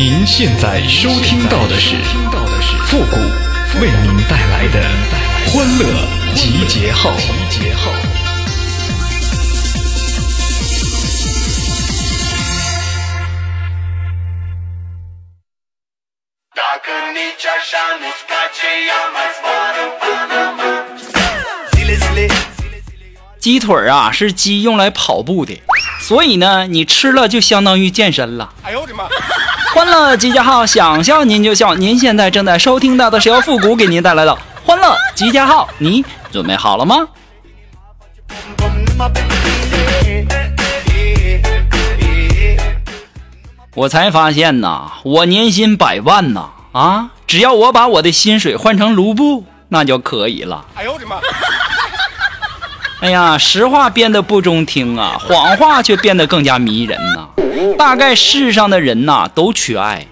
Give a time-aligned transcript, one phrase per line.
[0.00, 1.94] 您现在收听到的是
[2.86, 3.16] 复古
[3.82, 4.80] 为您带来的
[5.52, 5.84] 欢乐
[6.34, 7.10] 集结号。
[23.38, 25.60] 鸡腿儿啊，是鸡用来跑步的，
[26.00, 28.54] 所以呢，你吃了就相当于健身了。
[28.62, 29.04] 哎呦我的妈！
[29.72, 31.76] 欢乐集结号，想笑您就笑。
[31.76, 36.96] 您现在正在收听到的是由复古给您带来的欢乐集结号，你准备好了吗？
[43.76, 47.10] 我才发现呐，我年薪百万呐啊！
[47.28, 50.66] 只要我把我的薪水换成卢布，那就可以了。
[50.74, 51.20] 哎呦我的妈！
[53.00, 57.28] 哎呀，实话变得不中听啊，谎话却变得更加迷人呐。
[57.78, 60.06] 大概世上的人呐都缺爱，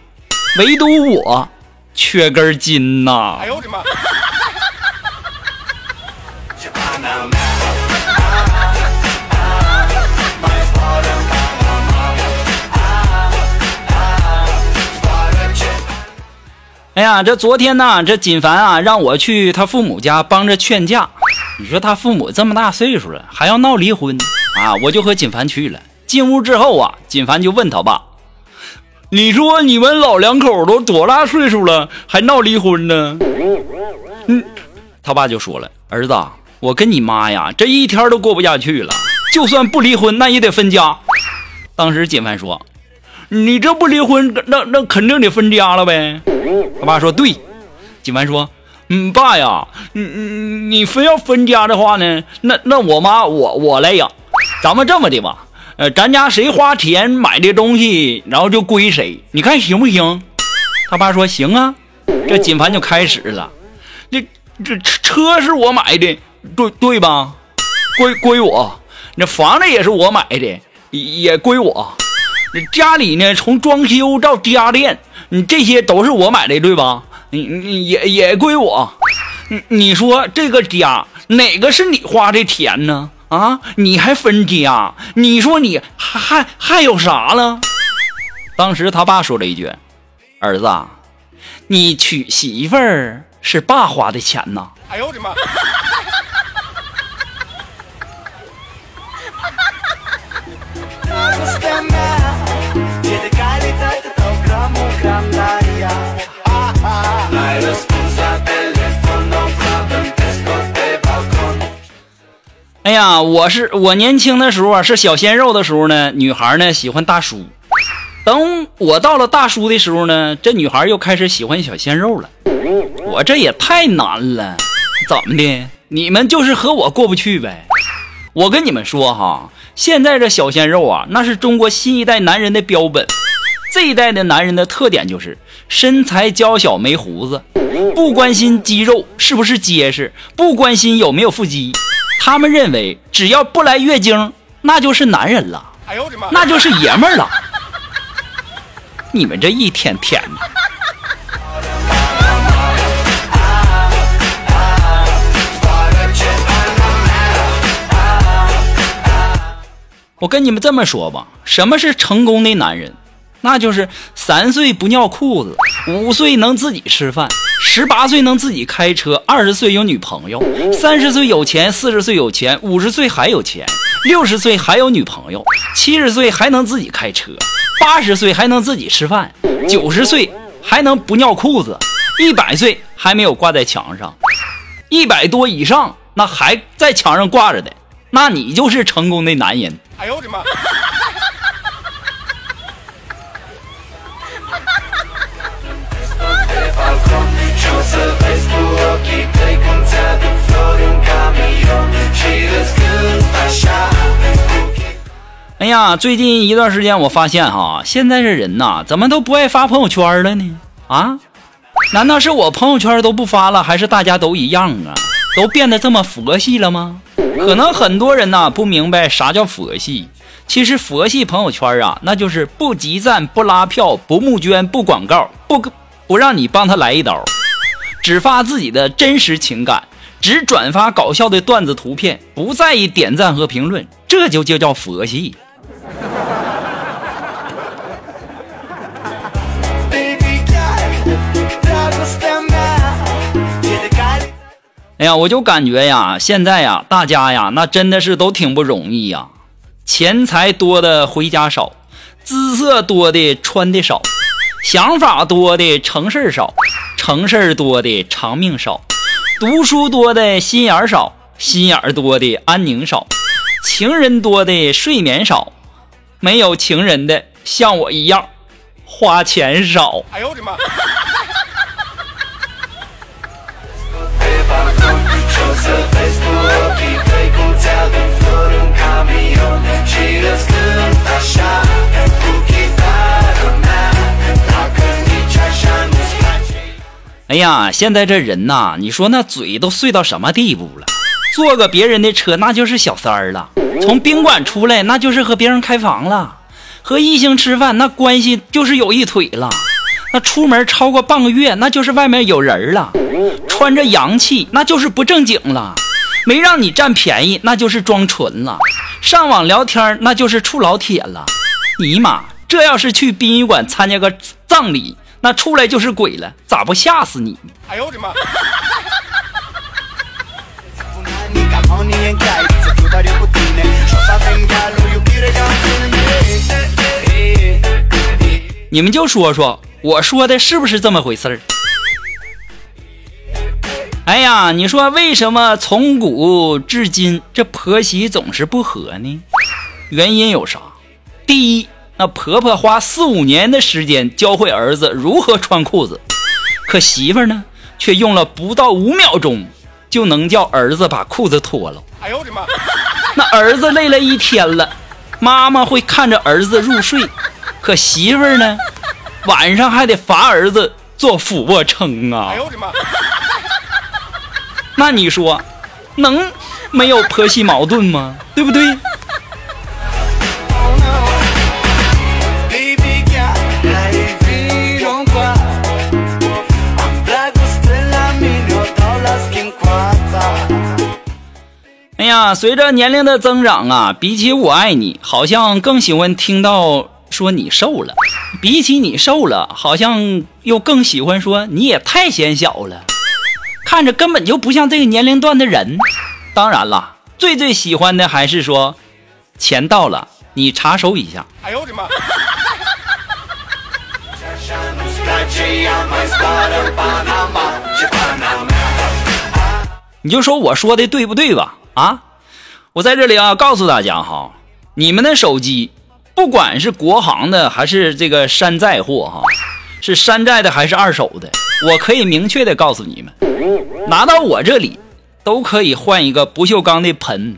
[0.59, 1.49] 唯独我
[1.95, 3.37] 缺根筋呐。
[3.41, 3.79] 哎呦我的妈！
[16.95, 21.11] 哎呀，这昨天呢，这锦凡啊让我去他父母家帮着劝架。
[21.61, 24.17] 你说他父母这么大岁数了，还要闹离婚
[24.57, 24.77] 啊？
[24.81, 25.81] 我就和锦凡去了。
[26.07, 28.01] 进屋之后啊，锦凡就问他爸
[29.11, 33.19] ：“你说你们老两口都多大岁数了，还闹离婚呢？”
[34.29, 34.45] 嗯，
[35.03, 36.17] 他爸就说了：“儿子，
[36.61, 38.95] 我跟你妈呀，这一天都过不下去了。
[39.35, 40.97] 就算不离婚，那也得分家。”
[41.75, 42.65] 当时锦凡说
[43.31, 46.21] ：“你这不离婚，那那肯定得分家了呗。”
[46.79, 47.35] 他爸说：“对。”
[48.01, 48.49] 锦凡说。
[48.89, 52.25] 嗯，爸呀，你你你非要分家的话呢？
[52.41, 54.11] 那那我妈我我来养。
[54.63, 59.23] 咱们这么的吧，呃，咱家谁花钱买的东西，然后就归谁。
[59.33, 60.23] 你看行不行？
[60.91, 61.75] 他爸说行啊。
[62.27, 63.51] 这锦凡就开始了。
[64.11, 64.27] 这
[64.65, 66.19] 这车是我买的，
[66.57, 67.35] 对对吧？
[67.99, 68.81] 归归我。
[69.17, 70.61] 那房子也是我买的，
[70.91, 71.95] 也归我。
[72.73, 74.99] 家里呢，从装修到家电，
[75.29, 77.03] 你这些都是我买的，对吧？
[77.31, 78.95] 你你也也归我，
[79.49, 83.11] 你你说这个家哪个是你花的钱呢？
[83.29, 84.95] 啊，你还分家？
[85.15, 87.61] 你说你还还还有啥了？
[88.57, 89.71] 当时他爸说了一句
[90.41, 90.67] ：“儿子，
[91.67, 95.35] 你娶媳妇儿是爸花的钱呐。”哎呦我的妈！
[112.83, 117.45] 哎呀，我是我年轻的时候啊，是小鲜肉的时候呢，女孩呢喜欢大叔。
[118.25, 122.31] 等我到了大叔的时候呢，这女孩又开始喜欢小鲜肉了。
[123.05, 124.57] 我这也太难了，
[125.07, 125.69] 怎么的？
[125.89, 127.67] 你们就是和我过不去呗？
[128.33, 133.07] 我跟你们说哈，现在这小鲜肉啊，那是中国新一代男人的标本。
[133.71, 135.37] 这一代的男人的特点就是
[135.69, 137.43] 身材娇小没胡子，
[137.95, 141.73] 不关心肌肉是不是结实，不关心有没有腹肌。
[142.21, 147.29] 他们认为，只要不来月经，那就是男人了，哎呦我的妈，那就是爷们儿了。
[149.13, 150.29] 你们这一天天的，
[160.19, 162.93] 我跟你们这么说吧，什么是成功的男人？
[163.41, 165.57] 那就是三岁不尿裤子，
[165.89, 167.29] 五岁能自己吃饭，
[167.61, 173.65] 十八岁能自己开车，二十岁有女朋友，三十岁有钱，四十岁有钱，五十岁还有钱，
[174.05, 175.45] 六十岁还有女朋友，
[175.75, 177.33] 七十岁还能自己开车，
[177.81, 179.33] 八十岁还能自己吃饭，
[179.69, 181.79] 九十岁还能不尿裤子，
[182.19, 184.13] 一百岁还没有挂在墙上，
[184.89, 187.73] 一百多以上那还在墙上挂着的，
[188.11, 189.79] 那你就是成功的男人。
[189.97, 190.41] 哎呦我的妈！
[205.59, 210.57] 哎呀，最近一段时间我发现哈，现在这人呐，怎么都不爱发朋友圈了呢？
[210.87, 211.19] 啊？
[211.93, 214.95] 难道是我朋友圈都不发了，还是大家都一样啊？
[215.37, 217.01] 都变得这么佛系了吗？
[217.17, 220.09] 可能很多人呐不明白啥叫佛系。
[220.47, 225.63] 其实佛系朋友圈啊，那就是不集赞、不拉票、不募捐、不广告、不
[226.07, 227.23] 不让你帮他来一刀。
[228.03, 229.83] 只发自己的真实情感，
[230.21, 235.37] 只转发搞笑的段子图片，不在意点赞和评论，这就就叫佛系。
[244.99, 249.29] 哎呀，我就感觉呀，现在呀，大家呀，那真的是都挺不容易呀，
[249.85, 251.71] 钱财多的回家少，
[252.25, 254.03] 姿色多的穿的少，
[254.65, 256.53] 想法多的成事少，
[256.97, 258.81] 成事多的长命少。
[259.41, 263.07] 读书多的心眼少，心眼多的安宁少，
[263.63, 265.53] 情人多的睡眠少，
[266.19, 268.31] 没有情人的像我一样
[268.85, 270.03] 花钱少。
[270.11, 270.57] 哎呦我的妈！
[287.29, 290.87] 哎呀，现在这人呐，你说那嘴都碎到什么地步了？
[291.35, 293.51] 坐个别人的车那就是小三儿了，
[293.83, 296.37] 从宾馆出来那就是和别人开房了，
[296.81, 299.51] 和异性吃饭那关系就是有一腿了，
[300.15, 302.91] 那出门超过半个月那就是外面有人了，
[303.47, 305.75] 穿着洋气那就是不正经了，
[306.25, 308.59] 没让你占便宜那就是装纯了，
[309.03, 311.27] 上网聊天那就是处老铁了。
[311.79, 314.11] 尼玛，这要是去殡仪馆参加个
[314.47, 314.97] 葬礼。
[315.21, 317.37] 那出来就是鬼了，咋不吓死你？
[317.69, 318.13] 哎呦我的妈！
[328.71, 331.41] 你们就说说，我说的是不是这么回事儿？
[334.05, 339.21] 哎呀，你说为什么从古至今这婆媳总是不和呢？
[339.91, 340.61] 原因有啥？
[341.27, 341.69] 第一。
[342.01, 346.01] 那婆婆花四五年的时间教会儿子如何穿裤子，
[346.69, 347.43] 可媳妇呢，
[347.77, 349.45] 却用了不到五秒钟
[349.91, 351.83] 就能叫儿子把裤子脱了。
[352.01, 352.43] 哎呦我的妈！
[353.17, 354.71] 那儿子累了一天了，
[355.19, 357.05] 妈妈会看着儿子入睡，
[357.61, 358.57] 可媳妇呢，
[359.27, 362.29] 晚上还得罚儿子做俯卧撑啊！
[362.31, 362.69] 哎呦我的妈！
[364.77, 365.43] 那你说，
[365.97, 366.31] 能
[366.71, 368.15] 没有婆媳矛盾吗？
[368.37, 368.63] 对不对？
[382.35, 387.95] 随着年龄的增长啊，比起我爱你，好像更喜欢听到说你瘦了；
[388.41, 392.85] 比起你瘦了，好像又更喜欢说你也太显小了，
[393.65, 395.79] 看着根本就不像这个年龄段的人。
[396.35, 398.77] 当然了，最最喜欢的还是说
[399.39, 401.27] 钱到了，你查收一下。
[401.43, 401.85] 哎呦我的妈！
[410.03, 411.55] 你就说我说的对不对吧？
[411.75, 412.03] 啊，
[412.75, 414.31] 我在这里啊，告诉大家哈，
[414.75, 415.71] 你们的手机，
[416.15, 419.23] 不管是国行的还是这个山寨货哈，
[419.81, 421.31] 是山寨的还是二手的，
[421.67, 424.79] 我可以明确的告诉你们，拿到我这里，
[425.25, 427.37] 都可以换一个不锈钢的盆。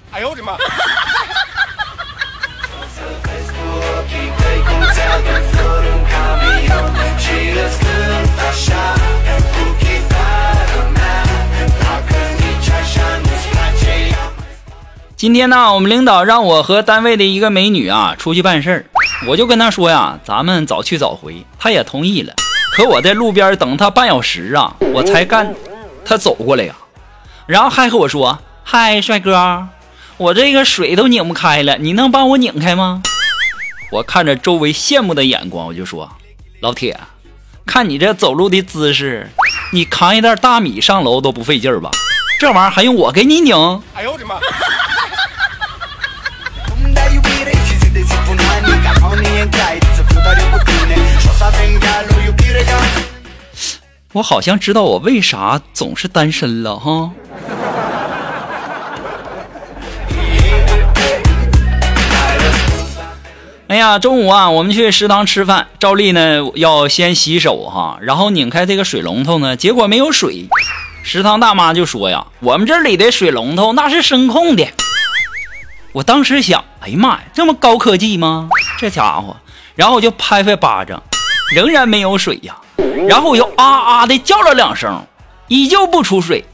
[15.20, 18.86] 今天呢，我们领导让我和单位的一个美女啊出去办事儿，
[19.28, 22.32] 我就跟她说呀，咱们早去早回，她也同意了。
[22.74, 25.54] 可我在路边等她半小时啊，我才干，
[26.06, 26.74] 她走过来呀，
[27.46, 29.68] 然后还和我说：“嗨，帅哥，
[30.16, 33.02] 我这个水都拧不开了，你能帮我拧开吗？”
[33.92, 36.10] 我看着周围羡慕的眼光，我就说
[36.62, 36.98] ：“老铁，
[37.66, 39.28] 看你这走路的姿势，
[39.74, 41.90] 你扛一袋大米上楼都不费劲儿吧？
[42.40, 43.54] 这玩意儿还用我给你拧？”
[43.94, 44.36] 哎呦我的妈！
[54.12, 57.12] 我好像知道我为啥总是单身了哈。
[63.68, 70.48] 哎呀，中午啊，我们去食堂吃饭，照例呢要先洗手哈，然后拧开这个水龙头呢，结果没有水。
[71.04, 74.66] 食堂大妈就说呀：“我们这里的水龙头那是声控的。”
[75.94, 78.48] 我当时想，哎呀妈呀，这么高科技吗？
[78.76, 79.36] 这家伙，
[79.76, 81.00] 然后我就拍拍巴掌，
[81.54, 82.56] 仍然没有水呀。
[83.08, 85.04] 然后我又啊啊的叫了两声，
[85.48, 86.44] 依旧不出水。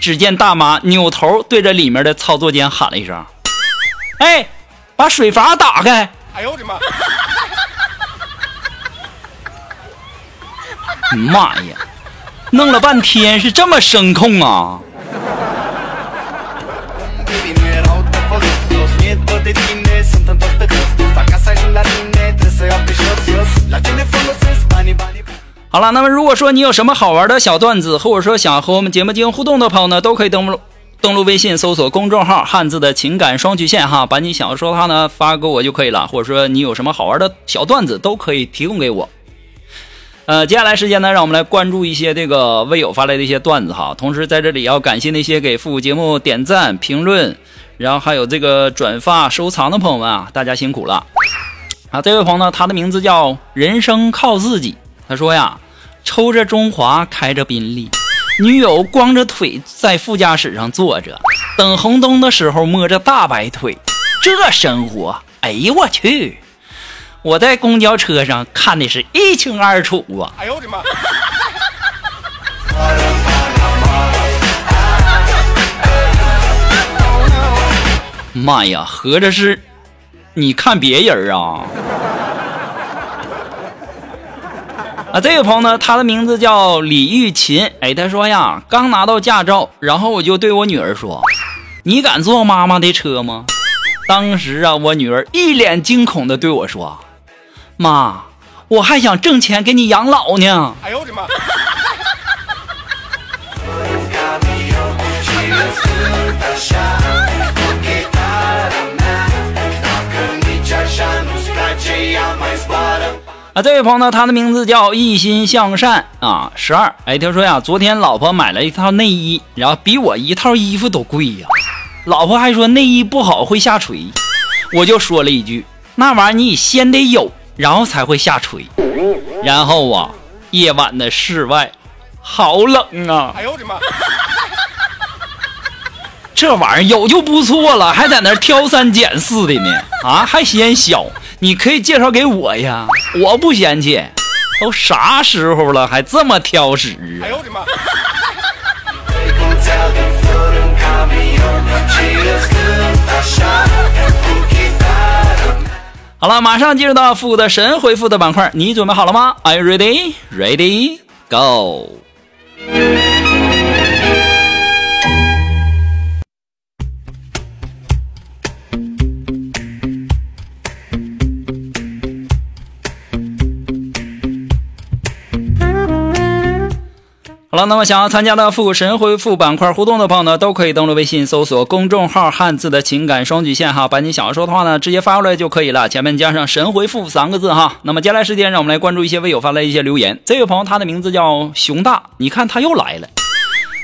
[0.00, 3.24] 只见大妈扭头对着里面的操作间喊了一声
[4.20, 4.46] ：“哎，
[4.96, 6.74] 把水阀打开！”哎呦我的妈！
[11.16, 11.76] 妈呀，
[12.50, 14.78] 弄了半天是这么声控啊！
[25.74, 30.60] 好了，那么如果说你有什么好玩的小段子，或者说想和我们节目进行互动的朋友呢，都可以登录
[31.00, 39.08] 登录微信搜索公众号“汉字的情感双曲线”哈，把你想要说的话呢发给我就可以了，或者说你有什么好玩的小段子都可以提供给我。
[40.26, 47.36] 呃，接下来时间呢，让我们来关注一些这个微友发来的一些段子哈，同时在这里要感谢那些给复古节目点赞、评论，
[47.78, 51.04] 然后还有这个转发、收藏的朋友们啊，大家辛苦了。
[51.90, 54.76] 啊，这位朋友呢，他的名字叫人生靠自己，
[55.08, 55.58] 他说呀。
[56.04, 57.90] 抽着中华，开着宾利，
[58.38, 61.18] 女友光着腿在副驾驶上坐着，
[61.56, 63.76] 等红灯的时候摸着大白腿，
[64.22, 66.38] 这生活，哎呦我去！
[67.22, 70.30] 我在公交车上看的是一清二楚啊！
[70.38, 70.82] 哎呦我的妈！
[78.34, 79.58] 妈呀，合着是
[80.34, 81.62] 你看别人啊？
[85.14, 87.70] 啊，这位朋友呢，他的名字叫李玉琴。
[87.80, 91.22] 哎，他说呀，刚拿到驾照，然后我就对我女儿说
[91.84, 93.44] ：“你敢坐妈妈的车吗？”
[94.08, 96.98] 当时啊，我女儿一脸惊恐的对我说
[97.78, 98.24] ：“妈，
[98.66, 101.22] 我还想挣钱给你养老呢。”哎呦我的妈！
[113.54, 116.92] 啊，这位朋友呢，他的名字叫一心向善啊，十二。
[117.04, 121.46] 哎，他说呀，昨天老婆买了一套内衣，然后比我一套衣服都贵呀。
[122.06, 124.06] 老婆还说内衣不好会下垂，
[124.72, 128.66] 我就说了一句，那玩意儿你先得有，然后才会下垂。
[129.44, 130.10] 然后啊，
[130.50, 131.70] 夜晚的室外
[132.20, 133.32] 好冷啊！
[133.36, 133.76] 哎呦我的妈！
[136.34, 141.06] 这玩意儿有就不错了，还在那挑三拣四的呢啊，还嫌小。
[141.40, 142.86] 你可以介绍给我呀，
[143.22, 144.02] 我不嫌弃。
[144.60, 146.96] 都啥时候了，还这么挑食？
[147.22, 147.60] 哎呦我的妈！
[156.18, 160.14] 好了，马上进入到复古的神回复的板块，你准备好了吗？Are you ready?
[160.32, 161.00] Ready?
[161.28, 161.98] Go!
[177.54, 187.76] 好了，那么想要参加的复古神回复板块互动的朋友呢，都可以登录微信搜索公众号“汉字的情感双曲线”哈，把你想要说的话呢直接发过来就可以了，前面加上“神回复”三个字哈。
[187.86, 190.18] 那么接下来时间，让我们来关注一些微友发来一些留言。
[190.24, 193.06] 这位朋友他的名字叫熊大，你看他又来了。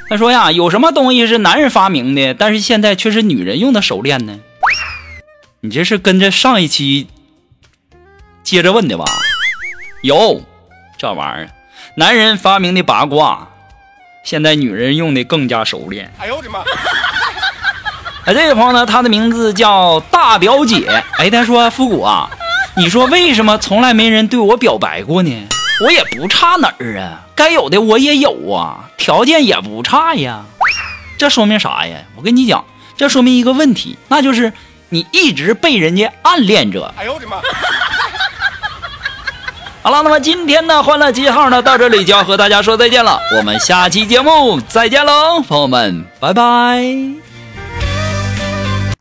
[0.08, 4.40] 他说呀，有什么东西是男人发明的，但是现在却是女人用的手链呢？
[5.60, 7.06] 你这是跟着上一期
[8.42, 9.04] 接着问的吧？
[10.02, 10.42] 有
[10.98, 11.50] 这玩意儿，
[11.94, 13.46] 男人发明的八卦。
[14.22, 16.12] 现在女人用的更加熟练。
[16.18, 16.60] 哎呦我的妈！
[18.26, 20.86] 哎，这位朋友呢，他的名字叫大表姐。
[21.18, 22.28] 哎，他说复古啊，
[22.76, 25.48] 你说为什么从来没人对我表白过呢？
[25.82, 30.44] 我也不差哪儿啊，该有的我也有啊，条件也不差呀。
[31.16, 31.96] 这说明啥呀？
[32.16, 32.64] 我跟你讲，
[32.96, 34.52] 这说明一个问题，那就是
[34.90, 36.94] 你一直被人家暗恋着。
[36.98, 37.38] 哎呦我的妈！
[39.82, 43.18] 好了，那么今天的欢乐记号呢，到这里就要和大家说再见了。
[43.36, 47.29] 我们下期节目再见喽，朋友们，拜拜。